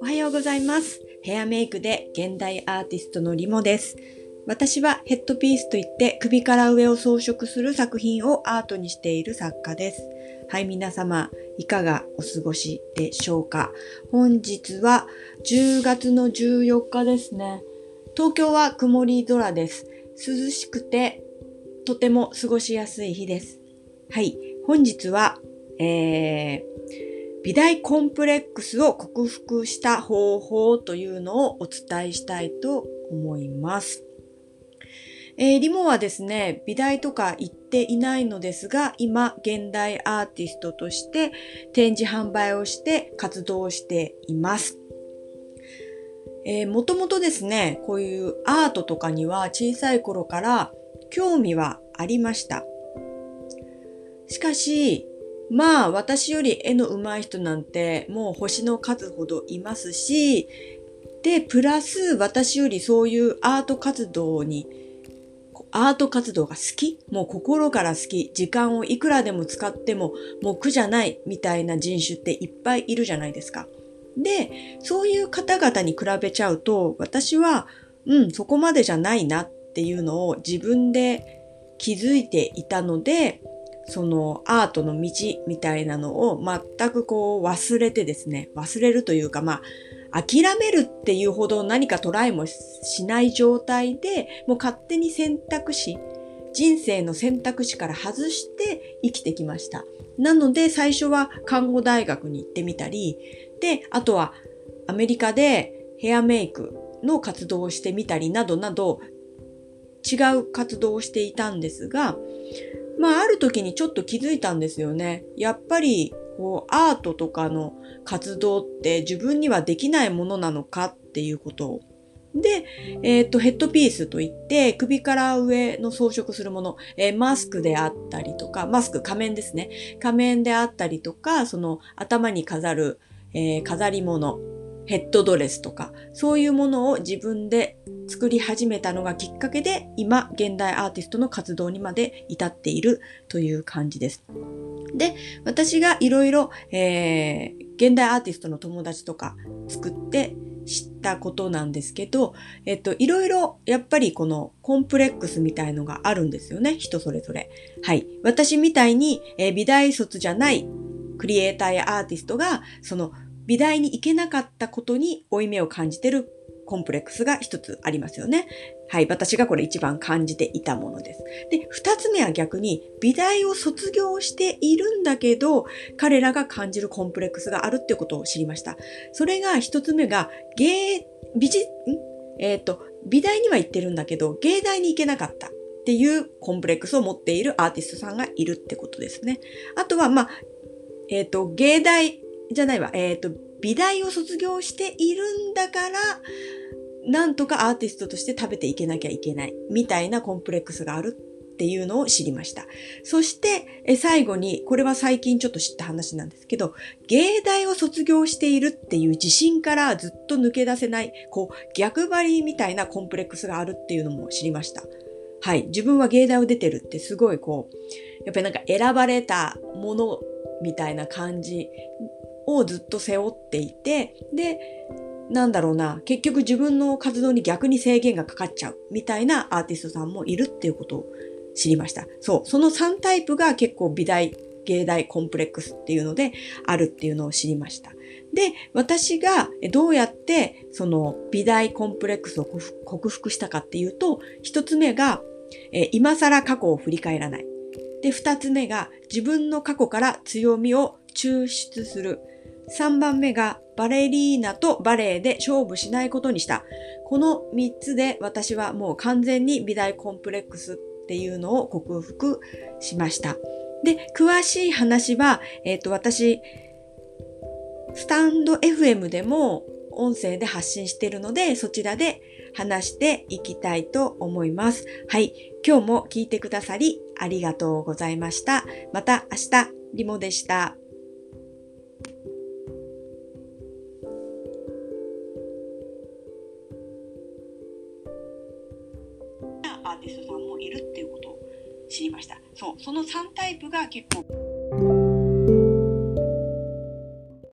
[0.00, 1.02] おはようございます。
[1.22, 3.96] ヘアメイクで現代アーティストのリモです。
[4.46, 10.00] 私はヘッドピースといって首から上を装飾する作品をアートにしている作家です。
[10.48, 13.70] はい、皆様、いかがお過ごしでしょうか？
[14.10, 15.06] 本日は
[15.44, 17.62] 10月の14日ですね。
[18.16, 19.86] 東京は曇り空です。
[20.26, 21.22] 涼しくて
[21.84, 23.60] とても過ごしやすい日です。
[24.10, 25.38] はい、本日は、
[25.78, 26.62] えー、
[27.44, 34.04] 美大コンプレックスを克服した方法というのをお伝えしたいと思います。
[35.36, 41.30] えー、リモはですね、美大とか行っていないのですが、今、現代アーティストとして
[41.74, 44.78] 展示販売をして活動しています。
[46.46, 50.72] えー、もともとですね、こういうアートとかには小さい頃から
[51.10, 52.64] 興味はありました。
[54.28, 55.06] しかし、
[55.50, 60.48] まあ私より絵の上手い人なんてもう星の数ほどいますし、
[61.22, 64.66] で、プラス私よりそういうアート活動に
[65.70, 73.66] アート活動が好きもう心から好き時間をいくらでも使ってももう苦じゃないみたいな人種っていっぱいいるじゃないですか。
[74.16, 77.66] で、そういう方々に比べちゃうと私は
[78.06, 81.42] うんそこまでじゃないなっていうのを自分で
[81.78, 83.40] 気づいていたので
[83.88, 85.10] そのアートの道
[85.46, 89.62] みたいなのを全くこう忘れてですね忘れるというかまあ
[90.10, 95.98] 諦めるっていうほど何かトライもしない状態で、もう勝手に選択肢、
[96.52, 99.84] 人生の選択肢から外して生きてきました。
[100.18, 103.18] なので最初は看護大学に行ってみたり、
[103.60, 104.32] で、あとは
[104.86, 109.00] アメリカでヘアメイクの活動をしてみたりなどなど
[110.10, 112.16] 違う活動をしていたんですが、
[112.98, 115.24] まあある時にちょっと気づいたんですよね。
[115.36, 121.80] やっぱりこうアートとかの活動って自分にはできないものなのかっていうことを。
[122.34, 122.64] で、
[123.02, 129.70] えっ、ー、と、ヘッドピースといって首から上の装飾するもの、えー、マスクであったりとか、マスク仮面ですね。
[130.00, 133.00] 仮面であったりとか、その頭に飾る、
[133.34, 134.38] えー、飾り物、
[134.86, 144.24] ヘッドドレスとか、そういうものを自分で作り始めたのがきっかけで、今、現代アーティストの活動にまで至っているという感じです。
[144.94, 145.14] で、
[145.44, 149.36] 私がいろいろ、現代アーティストの友達とか
[149.68, 156.78] 作って知ったことなんですけど、えっと、いろいろやっぱりこのコンプレックスみたいのがあるんですよね。
[156.78, 157.50] 人それぞれ。
[157.82, 158.06] はい。
[158.22, 160.66] 私みたいに、えー、美大卒じゃない
[161.18, 163.12] クリエイターやアーティストが、その
[163.46, 166.30] 美大に行けなかったことに負い目を感じてる
[166.68, 168.46] コンプレックスが一つありますよね。
[168.88, 169.06] はい。
[169.08, 171.24] 私がこれ一番感じていたものです。
[171.50, 175.64] で、二つ目は逆に、美大を卒業しているんだけど、
[175.96, 178.76] 彼らが感じるコンプレックスがあるってことを知りました。
[179.12, 181.06] それが一つ目が、芸、
[181.36, 181.62] 美人、
[182.38, 185.48] えっ、ー、と、美大には行ってるんだけど、芸大に行けなかった。
[185.48, 185.50] っ
[185.86, 189.40] ていうコンプレックスを持っているアーティストさんがいるってことですね。
[189.74, 190.30] あとは、まあ、
[191.08, 192.20] えっ、ー、と、芸大
[192.52, 192.90] じゃないわ。
[192.92, 193.30] えっ、ー、と、
[193.60, 195.98] 美大を卒業しているんだから、
[197.08, 199.54] なんとかアーティストとして食べていけなきゃいけない。
[199.70, 202.66] みたいなコンプレックスがあるっていうのを知りました。
[203.02, 206.74] そして、え最後に、これは最近ちょっと知った話なんですけど、
[207.08, 214.84] 芸大を卒業しているっていう自信からずっと抜け出せない、こう、逆張りみたいなコンプレックスがあるっていうのも知りました。
[215.40, 215.66] はい。
[215.68, 220.20] 自分は芸大を出てるってすごいこう、やっぱりなんか選ばれたもの
[220.62, 221.70] みたいな感じ
[222.46, 224.60] をずっと背負っていて、で、
[225.30, 231.06] なんだろうな、結局自分の活動に逆に制限がかかっちゃうみたいなアーティストさんもいるっていうことを
[231.54, 232.06] 知りました。
[232.20, 234.34] そう、その3タイプが結構美大、
[234.64, 236.32] 芸大コンプレックスっていうので
[236.66, 237.92] あるっていうのを知りました。
[238.32, 245.22] で、私がどうやってその美大コンプレックスを克服したかっていうと、一つ目が、
[245.72, 247.46] え今更過去を振り返らない。
[248.02, 252.20] で、二つ目が自分の過去から強みを抽出する。
[252.68, 256.64] 3番目がバレリーナとバレエで勝負しないことにした。
[257.04, 260.76] この3つで私はもう完全に美大コンプレックスっ
[261.06, 262.40] ていうのを克服
[262.80, 263.36] しました。
[263.84, 266.40] で、詳しい話は、えっ、ー、と、私、
[267.94, 272.20] スタンド FM でも音声で発信しているので、そちらで
[272.54, 274.84] 話していきたいと思います。
[275.08, 275.32] はい。
[275.66, 278.64] 今日も聞いてくださりありがとうございました。
[278.92, 280.76] また明日、リモでした。
[289.88, 291.38] アーティストさんもいるっていうことを
[291.88, 292.38] 知りました。
[292.54, 294.24] そうその3タイプが結構